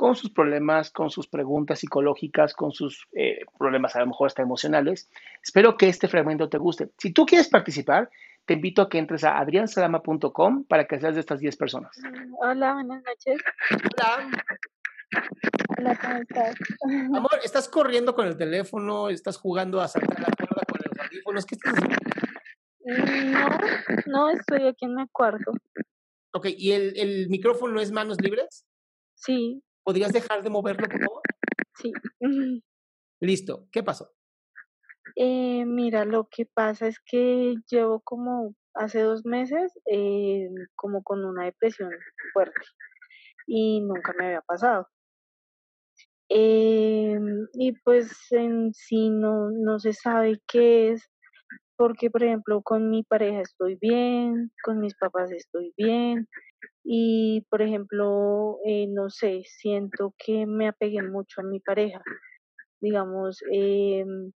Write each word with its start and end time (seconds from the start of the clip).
con 0.00 0.16
sus 0.16 0.30
problemas, 0.30 0.90
con 0.90 1.10
sus 1.10 1.28
preguntas 1.28 1.80
psicológicas, 1.80 2.54
con 2.54 2.72
sus 2.72 3.06
eh, 3.12 3.40
problemas 3.58 3.94
a 3.96 4.00
lo 4.00 4.06
mejor 4.06 4.28
hasta 4.28 4.40
emocionales. 4.40 5.10
Espero 5.42 5.76
que 5.76 5.90
este 5.90 6.08
fragmento 6.08 6.48
te 6.48 6.56
guste. 6.56 6.88
Si 6.96 7.12
tú 7.12 7.26
quieres 7.26 7.48
participar, 7.48 8.08
te 8.46 8.54
invito 8.54 8.80
a 8.80 8.88
que 8.88 8.96
entres 8.96 9.24
a 9.24 9.36
adriansalama.com 9.36 10.64
para 10.64 10.86
que 10.86 10.98
seas 10.98 11.16
de 11.16 11.20
estas 11.20 11.40
10 11.40 11.54
personas. 11.58 12.00
Hola, 12.40 12.72
buenas 12.72 13.02
noches. 13.02 13.42
Hola. 13.98 14.30
Hola, 15.76 15.98
¿cómo 16.00 16.16
estás? 16.16 16.54
Amor, 17.14 17.38
¿estás 17.44 17.68
corriendo 17.68 18.14
con 18.14 18.26
el 18.26 18.38
teléfono? 18.38 19.10
¿Estás 19.10 19.36
jugando 19.36 19.82
a 19.82 19.88
saltar 19.88 20.18
la 20.18 20.34
cuerda 20.34 20.62
con 20.66 20.80
los 20.82 20.98
audífonos? 20.98 21.44
¿Qué 21.44 21.56
estás 21.56 21.74
haciendo? 21.74 23.38
No, 23.38 23.48
no 24.06 24.30
estoy 24.30 24.66
aquí 24.66 24.86
en 24.86 24.94
mi 24.94 25.06
cuarto. 25.08 25.52
Ok, 26.32 26.46
¿y 26.56 26.72
el, 26.72 26.98
el 26.98 27.28
micrófono 27.28 27.82
es 27.82 27.92
manos 27.92 28.18
libres? 28.22 28.64
Sí, 29.14 29.62
¿Podrías 29.90 30.12
dejar 30.12 30.44
de 30.44 30.50
moverlo, 30.50 30.86
por 30.86 31.02
favor? 31.02 31.22
sí. 31.74 31.92
Listo. 33.20 33.66
¿Qué 33.72 33.82
pasó? 33.82 34.12
Eh, 35.16 35.64
mira, 35.66 36.04
lo 36.04 36.28
que 36.30 36.46
pasa 36.46 36.86
es 36.86 37.00
que 37.04 37.56
llevo 37.68 37.98
como 37.98 38.54
hace 38.72 39.00
dos 39.00 39.24
meses 39.24 39.72
eh, 39.86 40.48
como 40.76 41.02
con 41.02 41.24
una 41.24 41.46
depresión 41.46 41.90
fuerte 42.32 42.60
y 43.48 43.80
nunca 43.80 44.14
me 44.16 44.26
había 44.26 44.42
pasado. 44.42 44.86
Eh, 46.28 47.18
y 47.54 47.72
pues 47.82 48.12
en 48.30 48.72
sí 48.72 49.10
no, 49.10 49.50
no 49.50 49.80
se 49.80 49.92
sabe 49.92 50.40
qué 50.46 50.92
es, 50.92 51.10
porque 51.74 52.10
por 52.10 52.22
ejemplo 52.22 52.62
con 52.62 52.90
mi 52.90 53.02
pareja 53.02 53.40
estoy 53.40 53.76
bien, 53.80 54.52
con 54.62 54.78
mis 54.78 54.94
papás 54.94 55.32
estoy 55.32 55.74
bien, 55.76 56.28
y 56.84 57.42
por 57.50 57.62
ejemplo, 57.62 58.58
eh, 58.64 58.86
no 58.88 59.10
sé, 59.10 59.42
siento 59.44 60.14
que 60.18 60.46
me 60.46 60.68
apegué 60.68 61.02
mucho 61.02 61.40
a 61.40 61.44
mi 61.44 61.60
pareja. 61.60 62.02
Digamos, 62.80 63.38
em, 63.52 64.32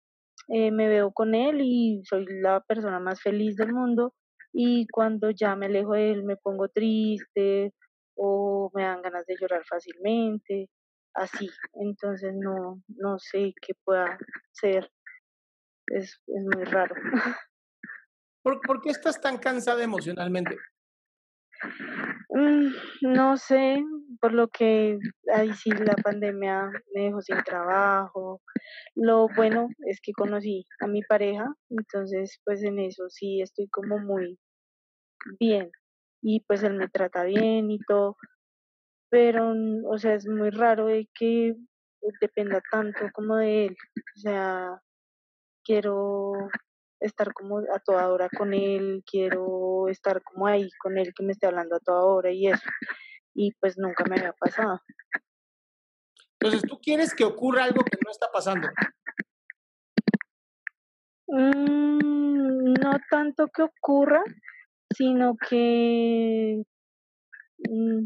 eh, 0.49 0.71
me 0.71 0.87
veo 0.87 1.11
con 1.11 1.35
él 1.35 1.61
y 1.61 2.01
soy 2.03 2.25
la 2.41 2.61
persona 2.61 2.99
más 2.99 3.21
feliz 3.21 3.55
del 3.57 3.73
mundo 3.73 4.13
y 4.53 4.87
cuando 4.87 5.31
ya 5.31 5.55
me 5.55 5.67
alejo 5.67 5.93
de 5.93 6.11
él 6.11 6.23
me 6.23 6.35
pongo 6.37 6.67
triste 6.69 7.73
o 8.15 8.71
me 8.73 8.83
dan 8.83 9.01
ganas 9.01 9.25
de 9.25 9.35
llorar 9.39 9.63
fácilmente, 9.65 10.69
así. 11.13 11.49
Entonces 11.73 12.33
no, 12.35 12.81
no 12.87 13.19
sé 13.19 13.53
qué 13.61 13.73
pueda 13.83 14.17
ser. 14.51 14.91
Es, 15.87 16.21
es 16.27 16.43
muy 16.55 16.63
raro. 16.65 16.95
¿Por, 18.43 18.59
por 18.61 18.81
qué 18.81 18.89
estás 18.89 19.21
tan 19.21 19.37
cansada 19.37 19.83
emocionalmente? 19.83 20.57
Mm, 22.31 22.71
no 23.01 23.37
sé, 23.37 23.83
por 24.21 24.33
lo 24.33 24.47
que 24.47 24.97
ahí 25.33 25.53
sí 25.53 25.69
la 25.71 25.95
pandemia 25.95 26.71
me 26.93 27.03
dejó 27.03 27.21
sin 27.21 27.43
trabajo. 27.43 28.41
Lo 28.95 29.27
bueno 29.35 29.67
es 29.87 29.99
que 30.01 30.13
conocí 30.13 30.65
a 30.79 30.87
mi 30.87 31.01
pareja, 31.03 31.53
entonces 31.69 32.39
pues 32.45 32.63
en 32.63 32.79
eso 32.79 33.09
sí 33.09 33.41
estoy 33.41 33.67
como 33.69 33.99
muy 33.99 34.39
bien 35.39 35.71
y 36.21 36.41
pues 36.41 36.63
él 36.63 36.75
me 36.75 36.87
trata 36.89 37.23
bien 37.23 37.71
y 37.71 37.79
todo, 37.79 38.17
pero 39.09 39.53
mm, 39.55 39.85
o 39.87 39.97
sea, 39.97 40.15
es 40.15 40.27
muy 40.27 40.51
raro 40.51 40.87
de 40.87 41.09
que 41.15 41.55
dependa 42.21 42.61
tanto 42.71 43.09
como 43.13 43.37
de 43.37 43.67
él. 43.67 43.77
O 44.17 44.19
sea, 44.19 44.81
quiero 45.65 46.33
estar 47.01 47.33
como 47.33 47.59
a 47.59 47.79
toda 47.83 48.09
hora 48.09 48.29
con 48.29 48.53
él, 48.53 49.03
quiero 49.05 49.87
estar 49.89 50.21
como 50.23 50.47
ahí 50.47 50.69
con 50.79 50.97
él 50.97 51.13
que 51.15 51.23
me 51.23 51.33
esté 51.33 51.47
hablando 51.47 51.75
a 51.75 51.79
toda 51.79 52.03
hora 52.05 52.31
y 52.31 52.47
eso. 52.47 52.69
Y 53.33 53.53
pues 53.59 53.77
nunca 53.77 54.03
me 54.05 54.17
había 54.17 54.33
pasado. 54.33 54.79
Entonces, 56.39 56.61
tú 56.67 56.79
quieres 56.81 57.13
que 57.13 57.23
ocurra 57.23 57.65
algo 57.65 57.83
que 57.83 57.97
no 58.03 58.11
está 58.11 58.27
pasando. 58.31 58.67
Mm, 61.27 62.73
no 62.73 62.99
tanto 63.09 63.47
que 63.47 63.63
ocurra, 63.63 64.23
sino 64.95 65.37
que, 65.37 66.63
mm, 67.69 68.03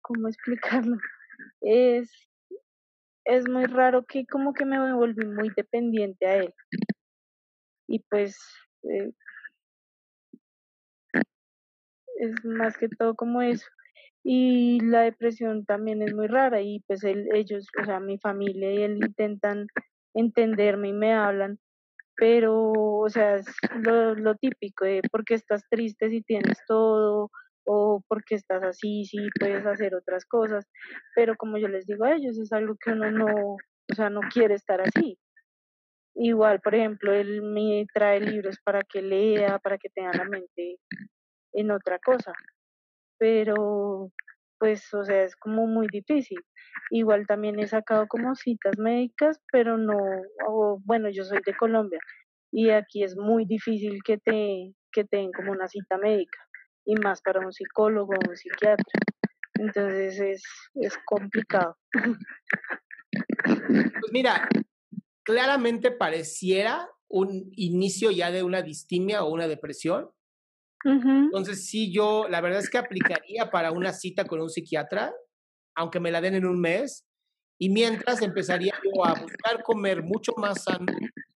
¿cómo 0.00 0.28
explicarlo? 0.28 0.96
Es, 1.60 2.10
es 3.24 3.48
muy 3.48 3.66
raro 3.66 4.04
que 4.04 4.26
como 4.26 4.52
que 4.54 4.64
me 4.64 4.92
volví 4.94 5.26
muy 5.26 5.50
dependiente 5.56 6.26
a 6.26 6.36
él. 6.36 6.54
Y 7.88 8.00
pues 8.10 8.36
eh, 8.84 9.10
es 12.16 12.44
más 12.44 12.76
que 12.76 12.88
todo 12.88 13.14
como 13.14 13.42
eso. 13.42 13.66
Y 14.24 14.80
la 14.80 15.02
depresión 15.02 15.64
también 15.66 16.02
es 16.02 16.14
muy 16.14 16.26
rara 16.28 16.60
y 16.62 16.80
pues 16.86 17.04
él- 17.04 17.28
ellos, 17.34 17.68
o 17.80 17.84
sea, 17.84 18.00
mi 18.00 18.18
familia 18.18 18.72
y 18.72 18.82
él 18.82 18.96
intentan 18.98 19.68
entenderme 20.14 20.88
y 20.90 20.92
me 20.94 21.12
hablan, 21.14 21.58
pero, 22.16 22.72
o 22.72 23.08
sea, 23.10 23.36
es 23.36 23.46
lo, 23.84 24.14
lo 24.16 24.36
típico 24.36 24.84
de 24.86 25.02
por 25.12 25.24
qué 25.24 25.34
estás 25.34 25.64
triste 25.70 26.10
si 26.10 26.22
tienes 26.22 26.58
todo 26.68 27.30
o 27.66 28.02
por 28.08 28.24
qué 28.24 28.36
estás 28.36 28.62
así 28.64 29.04
si 29.06 29.18
puedes 29.40 29.66
hacer 29.66 29.94
otras 29.94 30.26
cosas, 30.26 30.66
pero 31.16 31.36
como 31.36 31.58
yo 31.58 31.68
les 31.68 31.86
digo 31.86 32.04
a 32.06 32.14
ellos, 32.16 32.38
es 32.38 32.52
algo 32.52 32.76
que 32.82 32.92
uno 32.92 33.10
no, 33.12 33.26
o 33.54 33.94
sea, 33.96 34.10
no 34.10 34.20
quiere 34.32 34.54
estar 34.56 34.80
así. 34.82 35.18
Igual, 36.16 36.60
por 36.60 36.74
ejemplo, 36.74 37.12
él 37.12 37.42
me 37.42 37.86
trae 37.92 38.20
libros 38.20 38.56
para 38.64 38.82
que 38.82 39.02
lea, 39.02 39.58
para 39.58 39.78
que 39.78 39.88
tenga 39.90 40.12
la 40.12 40.24
mente 40.24 40.78
en 41.52 41.70
otra 41.70 41.98
cosa, 41.98 42.32
pero 43.18 44.10
pues, 44.58 44.92
o 44.94 45.04
sea, 45.04 45.24
es 45.24 45.36
como 45.36 45.66
muy 45.66 45.88
difícil. 45.88 46.38
Igual 46.90 47.26
también 47.26 47.58
he 47.58 47.66
sacado 47.66 48.06
como 48.06 48.34
citas 48.34 48.78
médicas, 48.78 49.40
pero 49.50 49.76
no, 49.76 49.98
o, 50.46 50.80
bueno, 50.84 51.08
yo 51.10 51.24
soy 51.24 51.40
de 51.44 51.54
Colombia 51.54 51.98
y 52.52 52.70
aquí 52.70 53.02
es 53.02 53.16
muy 53.16 53.44
difícil 53.46 54.00
que 54.04 54.18
te, 54.18 54.72
que 54.92 55.04
te 55.04 55.16
den 55.16 55.32
como 55.32 55.52
una 55.52 55.66
cita 55.66 55.98
médica 55.98 56.38
y 56.84 56.94
más 56.96 57.20
para 57.22 57.40
un 57.40 57.52
psicólogo 57.52 58.14
o 58.14 58.28
un 58.30 58.36
psiquiatra. 58.36 59.00
Entonces 59.54 60.20
es, 60.20 60.42
es 60.74 60.96
complicado. 61.04 61.76
Pues 63.46 64.12
mira, 64.12 64.48
claramente 65.24 65.90
pareciera 65.90 66.88
un 67.08 67.50
inicio 67.56 68.10
ya 68.10 68.30
de 68.30 68.42
una 68.42 68.62
distimia 68.62 69.24
o 69.24 69.32
una 69.32 69.48
depresión. 69.48 70.10
Entonces, 70.84 71.66
sí, 71.66 71.90
yo 71.92 72.28
la 72.28 72.42
verdad 72.42 72.60
es 72.60 72.68
que 72.68 72.76
aplicaría 72.76 73.50
para 73.50 73.72
una 73.72 73.92
cita 73.94 74.26
con 74.26 74.42
un 74.42 74.50
psiquiatra, 74.50 75.14
aunque 75.74 75.98
me 75.98 76.10
la 76.10 76.20
den 76.20 76.34
en 76.34 76.44
un 76.44 76.60
mes, 76.60 77.06
y 77.58 77.70
mientras 77.70 78.20
empezaría 78.20 78.74
yo 78.84 79.04
a 79.04 79.14
buscar 79.14 79.62
comer 79.62 80.02
mucho 80.02 80.32
más 80.36 80.64
sano, 80.64 80.92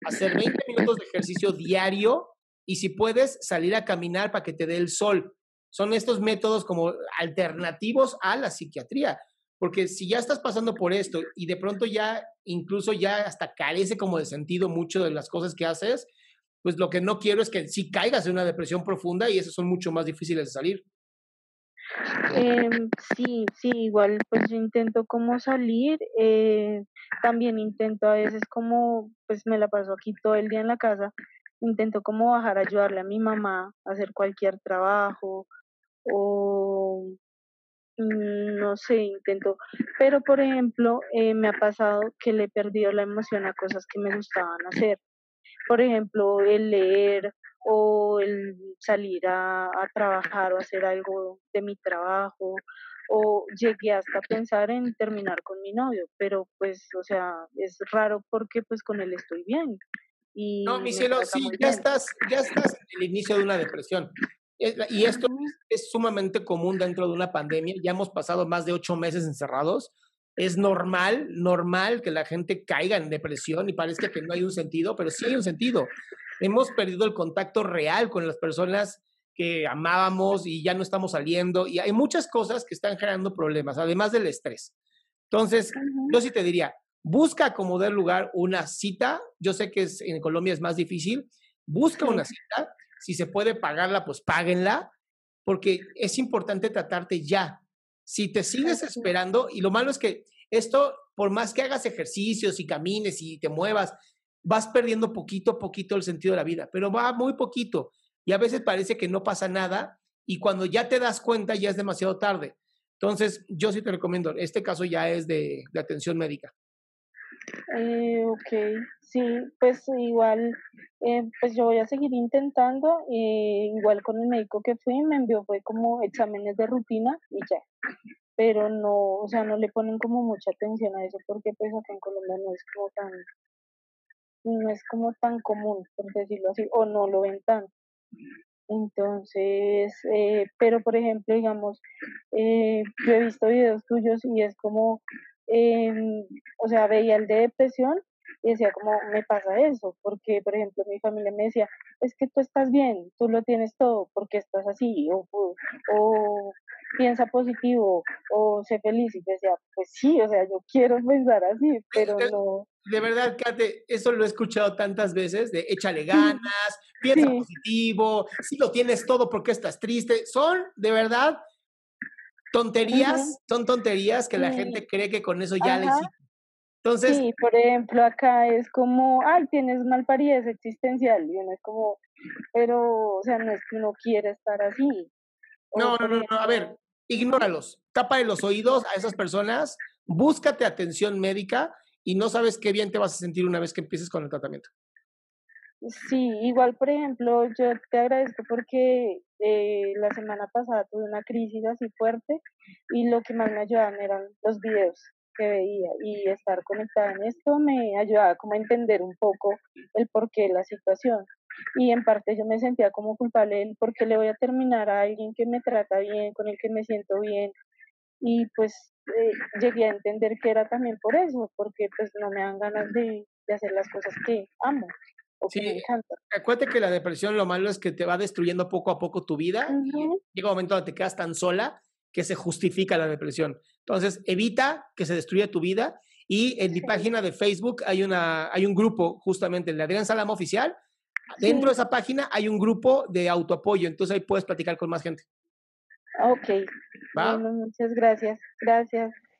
hacer 0.06 0.34
20 0.34 0.58
minutos 0.68 0.96
de 0.96 1.04
ejercicio 1.06 1.52
diario 1.52 2.28
y 2.66 2.76
si 2.76 2.88
puedes 2.90 3.38
salir 3.42 3.74
a 3.74 3.84
caminar 3.84 4.30
para 4.30 4.42
que 4.42 4.52
te 4.52 4.66
dé 4.66 4.76
el 4.76 4.88
sol. 4.88 5.34
Son 5.70 5.92
estos 5.92 6.20
métodos 6.20 6.64
como 6.64 6.94
alternativos 7.18 8.16
a 8.22 8.36
la 8.36 8.50
psiquiatría. 8.50 9.18
Porque 9.58 9.88
si 9.88 10.08
ya 10.08 10.18
estás 10.18 10.40
pasando 10.40 10.74
por 10.74 10.92
esto 10.92 11.20
y 11.34 11.46
de 11.46 11.56
pronto 11.56 11.86
ya, 11.86 12.26
incluso 12.44 12.92
ya 12.92 13.22
hasta 13.22 13.54
carece 13.54 13.96
como 13.96 14.18
de 14.18 14.26
sentido 14.26 14.68
mucho 14.68 15.02
de 15.02 15.10
las 15.10 15.28
cosas 15.28 15.54
que 15.54 15.64
haces, 15.64 16.06
pues 16.62 16.78
lo 16.78 16.90
que 16.90 17.00
no 17.00 17.18
quiero 17.18 17.42
es 17.42 17.50
que 17.50 17.68
si 17.68 17.90
caigas 17.90 18.26
en 18.26 18.32
una 18.32 18.44
depresión 18.44 18.84
profunda 18.84 19.28
y 19.30 19.38
esas 19.38 19.54
son 19.54 19.66
mucho 19.66 19.92
más 19.92 20.06
difíciles 20.06 20.46
de 20.46 20.50
salir. 20.50 20.84
Em, 22.34 22.88
sí, 23.14 23.44
sí, 23.54 23.70
igual 23.74 24.18
pues 24.30 24.48
yo 24.48 24.56
intento 24.56 25.04
como 25.04 25.38
salir, 25.38 25.98
eh, 26.18 26.82
también 27.22 27.58
intento 27.58 28.08
a 28.08 28.14
veces 28.14 28.40
como, 28.48 29.10
pues 29.26 29.42
me 29.46 29.58
la 29.58 29.68
paso 29.68 29.92
aquí 29.92 30.14
todo 30.22 30.34
el 30.34 30.48
día 30.48 30.60
en 30.60 30.68
la 30.68 30.78
casa, 30.78 31.12
intento 31.60 32.02
como 32.02 32.32
bajar 32.32 32.58
a 32.58 32.62
ayudarle 32.62 33.00
a 33.00 33.04
mi 33.04 33.18
mamá 33.18 33.72
a 33.84 33.92
hacer 33.92 34.12
cualquier 34.12 34.58
trabajo 34.60 35.46
o 36.04 37.06
no 37.96 38.76
sé, 38.76 38.96
intento, 38.96 39.56
pero 39.98 40.20
por 40.20 40.40
ejemplo 40.40 41.00
eh, 41.12 41.34
me 41.34 41.48
ha 41.48 41.52
pasado 41.52 42.02
que 42.18 42.32
le 42.32 42.44
he 42.44 42.48
perdido 42.48 42.92
la 42.92 43.02
emoción 43.02 43.46
a 43.46 43.54
cosas 43.54 43.86
que 43.86 44.00
me 44.00 44.14
gustaban 44.14 44.58
hacer, 44.66 44.98
por 45.68 45.80
ejemplo 45.80 46.40
el 46.40 46.70
leer 46.70 47.32
o 47.64 48.20
el 48.20 48.56
salir 48.78 49.26
a, 49.26 49.70
trabajar 49.94 50.52
o 50.52 50.58
hacer 50.58 50.84
algo 50.84 51.40
de 51.52 51.62
mi 51.62 51.76
trabajo 51.76 52.56
o 53.08 53.46
llegué 53.58 53.92
hasta 53.92 54.20
pensar 54.28 54.70
en 54.70 54.94
terminar 54.94 55.42
con 55.42 55.60
mi 55.60 55.72
novio, 55.72 56.06
pero 56.16 56.48
pues, 56.58 56.88
o 56.98 57.02
sea, 57.02 57.34
es 57.56 57.78
raro 57.90 58.24
porque 58.30 58.62
pues 58.62 58.82
con 58.82 59.00
él 59.00 59.12
estoy 59.12 59.44
bien. 59.46 59.78
Y 60.34 60.64
no, 60.64 60.80
mi 60.80 60.92
cielo, 60.92 61.18
sí, 61.24 61.48
ya 61.60 61.68
estás, 61.68 62.06
ya 62.30 62.40
estás 62.40 62.74
en 62.74 63.02
el 63.02 63.10
inicio 63.10 63.36
de 63.36 63.44
una 63.44 63.58
depresión. 63.58 64.10
Y 64.90 65.04
esto 65.04 65.26
es 65.68 65.90
sumamente 65.90 66.44
común 66.44 66.78
dentro 66.78 67.06
de 67.06 67.12
una 67.12 67.32
pandemia. 67.32 67.74
Ya 67.82 67.90
hemos 67.90 68.10
pasado 68.10 68.46
más 68.46 68.64
de 68.64 68.72
ocho 68.72 68.96
meses 68.96 69.24
encerrados. 69.24 69.92
Es 70.36 70.56
normal, 70.56 71.26
normal 71.30 72.02
que 72.02 72.10
la 72.10 72.24
gente 72.24 72.64
caiga 72.64 72.96
en 72.96 73.10
depresión 73.10 73.68
y 73.68 73.72
parezca 73.72 74.10
que 74.10 74.22
no 74.22 74.34
hay 74.34 74.42
un 74.42 74.50
sentido, 74.50 74.96
pero 74.96 75.10
sí 75.10 75.26
hay 75.26 75.36
un 75.36 75.42
sentido 75.42 75.86
hemos 76.40 76.70
perdido 76.72 77.04
el 77.04 77.14
contacto 77.14 77.62
real 77.62 78.10
con 78.10 78.26
las 78.26 78.36
personas 78.36 79.02
que 79.34 79.66
amábamos 79.66 80.46
y 80.46 80.62
ya 80.62 80.74
no 80.74 80.82
estamos 80.82 81.12
saliendo 81.12 81.66
y 81.66 81.78
hay 81.78 81.92
muchas 81.92 82.28
cosas 82.28 82.64
que 82.64 82.74
están 82.74 82.96
generando 82.96 83.34
problemas, 83.34 83.78
además 83.78 84.12
del 84.12 84.26
estrés. 84.26 84.74
Entonces, 85.30 85.72
yo 86.12 86.20
sí 86.20 86.30
te 86.30 86.42
diría, 86.42 86.74
busca 87.02 87.52
como 87.54 87.78
dar 87.78 87.90
lugar 87.90 88.30
una 88.34 88.66
cita. 88.66 89.20
Yo 89.40 89.52
sé 89.52 89.70
que 89.72 89.88
en 90.00 90.20
Colombia 90.20 90.52
es 90.52 90.60
más 90.60 90.76
difícil. 90.76 91.28
Busca 91.66 92.04
una 92.04 92.24
cita. 92.24 92.72
Si 93.04 93.12
se 93.12 93.26
puede 93.26 93.54
pagarla, 93.54 94.02
pues 94.06 94.22
páguenla, 94.22 94.90
porque 95.44 95.80
es 95.94 96.18
importante 96.18 96.70
tratarte 96.70 97.22
ya. 97.22 97.60
Si 98.02 98.32
te 98.32 98.42
sigues 98.42 98.82
esperando, 98.82 99.48
y 99.50 99.60
lo 99.60 99.70
malo 99.70 99.90
es 99.90 99.98
que 99.98 100.24
esto, 100.50 100.94
por 101.14 101.30
más 101.30 101.52
que 101.52 101.60
hagas 101.60 101.84
ejercicios 101.84 102.58
y 102.60 102.66
camines 102.66 103.20
y 103.20 103.38
te 103.38 103.50
muevas, 103.50 103.92
vas 104.42 104.68
perdiendo 104.68 105.12
poquito 105.12 105.52
a 105.52 105.58
poquito 105.58 105.96
el 105.96 106.02
sentido 106.02 106.32
de 106.32 106.36
la 106.36 106.44
vida, 106.44 106.70
pero 106.72 106.90
va 106.90 107.12
muy 107.12 107.34
poquito 107.34 107.92
y 108.24 108.32
a 108.32 108.38
veces 108.38 108.62
parece 108.62 108.96
que 108.96 109.06
no 109.06 109.22
pasa 109.22 109.48
nada 109.48 110.00
y 110.26 110.38
cuando 110.38 110.64
ya 110.64 110.88
te 110.88 110.98
das 110.98 111.20
cuenta 111.20 111.54
ya 111.54 111.68
es 111.68 111.76
demasiado 111.76 112.18
tarde. 112.18 112.56
Entonces, 112.98 113.44
yo 113.48 113.70
sí 113.70 113.82
te 113.82 113.90
recomiendo, 113.90 114.34
este 114.36 114.62
caso 114.62 114.86
ya 114.86 115.10
es 115.10 115.26
de, 115.26 115.64
atención 115.76 116.16
médica. 116.16 116.54
Eh, 117.76 118.24
ok, 118.26 118.84
sí, 119.00 119.20
pues 119.60 119.84
igual, 119.98 120.52
eh, 121.00 121.22
pues 121.40 121.54
yo 121.54 121.64
voy 121.66 121.78
a 121.78 121.86
seguir 121.86 122.12
intentando, 122.12 123.00
eh, 123.10 123.70
igual 123.76 124.02
con 124.02 124.20
el 124.20 124.28
médico 124.28 124.60
que 124.62 124.76
fui, 124.76 125.02
me 125.02 125.16
envió 125.16 125.44
fue 125.44 125.60
como 125.62 126.02
exámenes 126.02 126.56
de 126.56 126.66
rutina 126.66 127.18
y 127.30 127.38
ya, 127.50 127.60
pero 128.36 128.68
no, 128.70 128.94
o 129.16 129.28
sea, 129.28 129.44
no 129.44 129.56
le 129.58 129.68
ponen 129.70 129.98
como 129.98 130.22
mucha 130.22 130.50
atención 130.52 130.96
a 130.96 131.04
eso 131.04 131.18
porque 131.26 131.52
pues 131.58 131.72
acá 131.74 131.92
en 131.92 132.00
Colombia 132.00 132.36
no 132.44 132.54
es 132.54 132.64
como 132.74 132.90
tan, 132.94 133.12
no 134.44 134.70
es 134.70 134.82
como 134.90 135.12
tan 135.20 135.40
común, 135.40 135.84
por 135.96 136.12
decirlo 136.14 136.50
así, 136.50 136.68
o 136.72 136.84
no 136.86 137.08
lo 137.08 137.22
ven 137.22 137.40
tanto. 137.44 137.72
Entonces, 138.68 139.94
eh, 140.14 140.46
pero 140.58 140.80
por 140.82 140.96
ejemplo, 140.96 141.34
digamos, 141.34 141.80
eh, 142.32 142.82
yo 143.06 143.12
he 143.14 143.24
visto 143.24 143.46
videos 143.48 143.84
tuyos 143.86 144.24
y 144.24 144.42
es 144.42 144.56
como, 144.56 145.02
em, 145.46 146.26
o 146.58 146.68
sea, 146.68 146.86
veía 146.86 147.16
el 147.16 147.26
de 147.26 147.40
depresión 147.40 148.00
y 148.42 148.50
decía 148.50 148.72
como, 148.72 148.92
me 149.12 149.22
pasa 149.22 149.58
eso, 149.58 149.96
porque 150.02 150.40
por 150.42 150.54
ejemplo 150.54 150.84
mi 150.86 151.00
familia 151.00 151.32
me 151.32 151.44
decía, 151.44 151.68
es 152.00 152.14
que 152.14 152.26
tú 152.28 152.40
estás 152.40 152.70
bien, 152.70 153.10
tú 153.18 153.28
lo 153.28 153.42
tienes 153.42 153.74
todo, 153.76 154.10
porque 154.12 154.38
estás 154.38 154.66
así, 154.66 155.08
o, 155.10 155.26
o 155.94 156.52
piensa 156.98 157.26
positivo, 157.26 158.02
o 158.30 158.62
sé 158.64 158.80
feliz, 158.80 159.14
y 159.14 159.22
decía, 159.24 159.54
pues 159.74 159.88
sí, 159.92 160.20
o 160.20 160.28
sea, 160.28 160.44
yo 160.44 160.62
quiero 160.70 160.98
pensar 161.06 161.42
así, 161.44 161.78
pero 161.92 162.16
no. 162.30 162.68
de 162.84 163.00
verdad, 163.00 163.36
Kate, 163.42 163.84
eso 163.88 164.12
lo 164.12 164.24
he 164.24 164.26
escuchado 164.26 164.76
tantas 164.76 165.14
veces, 165.14 165.50
de 165.50 165.64
échale 165.68 166.04
ganas, 166.04 166.78
piensa 167.00 167.30
positivo, 167.30 168.26
si 168.42 168.56
lo 168.56 168.70
tienes 168.70 169.06
todo 169.06 169.28
porque 169.28 169.52
estás 169.52 169.80
triste. 169.80 170.26
Son, 170.26 170.64
de 170.76 170.90
verdad, 170.90 171.38
tonterías, 172.54 173.40
son 173.48 173.66
tonterías 173.66 174.28
que 174.28 174.38
la 174.38 174.52
gente 174.52 174.86
cree 174.86 175.10
que 175.10 175.22
con 175.22 175.42
eso 175.42 175.56
ya 175.56 175.84
hiciste. 175.84 176.16
Entonces, 176.84 177.16
sí, 177.16 177.34
por 177.40 177.52
ejemplo, 177.52 178.04
acá 178.04 178.46
es 178.46 178.70
como, 178.70 179.26
ay, 179.26 179.48
tienes 179.48 179.84
malparidez 179.84 180.46
existencial, 180.46 181.28
y 181.28 181.36
uno 181.36 181.52
es 181.52 181.60
como, 181.62 181.98
pero, 182.52 183.16
o 183.16 183.22
sea, 183.24 183.38
no 183.38 183.50
es 183.50 183.60
que 183.68 183.76
uno 183.76 183.92
quiere 184.00 184.30
estar 184.30 184.62
así. 184.62 185.10
no, 185.74 185.96
no, 185.96 186.06
no, 186.06 186.18
no, 186.18 186.38
a 186.38 186.46
ver, 186.46 186.76
ignóralos, 187.08 187.80
tapa 187.92 188.18
de 188.18 188.24
los 188.24 188.44
oídos 188.44 188.84
a 188.86 188.98
esas 188.98 189.14
personas, 189.14 189.76
búscate 190.06 190.64
atención 190.64 191.18
médica, 191.18 191.74
y 192.04 192.14
no 192.14 192.28
sabes 192.28 192.56
qué 192.58 192.70
bien 192.70 192.92
te 192.92 192.98
vas 192.98 193.14
a 193.14 193.18
sentir 193.18 193.46
una 193.46 193.58
vez 193.58 193.72
que 193.72 193.80
empieces 193.80 194.08
con 194.08 194.22
el 194.22 194.30
tratamiento. 194.30 194.68
Sí, 196.08 196.30
igual, 196.42 196.76
por 196.76 196.88
ejemplo, 196.88 197.44
yo 197.58 197.72
te 197.90 197.98
agradezco 197.98 198.42
porque 198.48 199.18
eh, 199.38 199.92
la 199.96 200.08
semana 200.14 200.48
pasada 200.52 200.86
tuve 200.90 201.04
una 201.04 201.22
crisis 201.22 201.64
así 201.66 201.86
fuerte 201.98 202.40
y 202.90 203.08
lo 203.10 203.20
que 203.20 203.34
más 203.34 203.50
me 203.50 203.60
ayudaban 203.60 204.00
eran 204.00 204.26
los 204.42 204.60
videos 204.60 205.02
que 205.36 205.48
veía 205.48 205.90
y 206.02 206.28
estar 206.28 206.62
conectada 206.62 207.12
en 207.12 207.24
esto 207.24 207.58
me 207.58 207.98
ayudaba 207.98 208.36
como 208.36 208.54
a 208.54 208.56
entender 208.56 209.02
un 209.02 209.16
poco 209.18 209.50
el 209.94 210.06
porqué 210.08 210.42
de 210.42 210.54
la 210.54 210.64
situación 210.64 211.26
y 211.76 211.90
en 211.90 212.04
parte 212.04 212.36
yo 212.36 212.44
me 212.44 212.58
sentía 212.58 212.90
como 212.90 213.16
culpable 213.16 213.56
del 213.56 213.76
por 213.78 213.92
qué 213.94 214.06
le 214.06 214.16
voy 214.16 214.28
a 214.28 214.34
terminar 214.34 214.88
a 214.90 215.02
alguien 215.02 215.32
que 215.34 215.46
me 215.46 215.60
trata 215.60 215.98
bien, 215.98 216.32
con 216.34 216.48
el 216.48 216.56
que 216.60 216.70
me 216.70 216.84
siento 216.84 217.20
bien 217.20 217.50
y 218.20 218.46
pues 218.56 218.92
eh, 219.08 219.32
llegué 219.60 219.84
a 219.84 219.90
entender 219.90 220.32
que 220.42 220.50
era 220.50 220.68
también 220.68 220.98
por 221.02 221.14
eso, 221.14 221.50
porque 221.56 221.88
pues 221.96 222.10
no 222.20 222.30
me 222.30 222.40
dan 222.40 222.58
ganas 222.58 222.92
de, 222.92 223.26
hacer 223.52 223.72
las 223.72 223.88
cosas 223.90 224.14
que 224.26 224.46
amo. 224.62 224.86
O 225.44 225.48
que 225.48 225.62
me 225.62 225.76
encantan. 225.78 226.18
acuérdate 226.30 226.72
que 226.72 226.80
la 226.80 226.90
depresión 226.90 227.36
lo 227.36 227.46
malo 227.46 227.68
es 227.68 227.78
que 227.78 227.92
te 227.92 228.04
va 228.04 228.18
destruyendo 228.18 228.68
poco 228.68 228.90
a 228.90 228.98
poco 228.98 229.24
tu 229.24 229.36
vida 229.36 229.68
llega 230.32 230.48
un 230.48 230.54
momento 230.54 230.74
donde 230.74 230.90
te 230.90 230.94
quedas 230.94 231.16
tan 231.16 231.34
sola 231.34 231.80
que 232.12 232.24
se 232.24 232.34
justifica 232.36 232.96
la 232.96 233.08
depresión. 233.08 233.58
Entonces, 233.80 234.22
evita 234.26 234.86
que 234.94 235.04
se 235.04 235.14
destruya 235.14 235.50
tu 235.50 235.60
vida 235.60 236.00
y 236.28 236.56
en 236.62 236.72
mi 236.72 236.80
página 236.80 237.20
de 237.20 237.32
Facebook 237.32 237.82
hay, 237.86 238.02
una, 238.02 238.52
hay 238.52 238.64
un 238.64 238.74
grupo, 238.74 239.18
justamente 239.18 239.72
el 239.72 239.76
de 239.76 239.82
Adrián 239.82 240.06
Salama 240.06 240.32
Oficial. 240.32 240.76
Dentro 241.38 241.68
de 241.68 241.72
esa 241.72 241.90
página 241.90 242.28
hay 242.30 242.48
un 242.48 242.58
grupo 242.58 243.06
de 243.08 243.28
autoapoyo, 243.28 243.88
entonces 243.88 244.14
ahí 244.14 244.20
puedes 244.20 244.44
platicar 244.44 244.76
con 244.76 244.90
más 244.90 245.02
gente. 245.02 245.24
Ok. 246.22 246.66
Bueno, 247.14 247.52
muchas 247.52 247.92
gracias. 247.94 248.38
Gracias. 248.60 249.12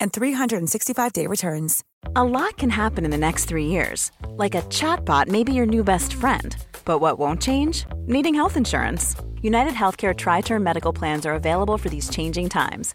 and 0.00 0.12
365-day 0.12 1.26
returns. 1.26 1.82
A 2.16 2.24
lot 2.24 2.56
can 2.56 2.70
happen 2.70 3.04
in 3.04 3.10
the 3.10 3.18
next 3.18 3.46
three 3.46 3.66
years. 3.66 4.12
Like 4.28 4.54
a 4.54 4.62
chatbot 4.62 5.28
may 5.28 5.44
be 5.44 5.52
your 5.52 5.66
new 5.66 5.84
best 5.84 6.14
friend. 6.14 6.56
But 6.84 7.00
what 7.00 7.18
won't 7.18 7.42
change? 7.42 7.84
Needing 8.06 8.34
health 8.34 8.56
insurance. 8.56 9.16
United 9.42 9.74
Healthcare 9.74 10.16
Tri 10.16 10.40
Term 10.40 10.62
Medical 10.62 10.92
Plans 10.92 11.26
are 11.26 11.34
available 11.34 11.78
for 11.78 11.88
these 11.88 12.08
changing 12.08 12.48
times. 12.48 12.94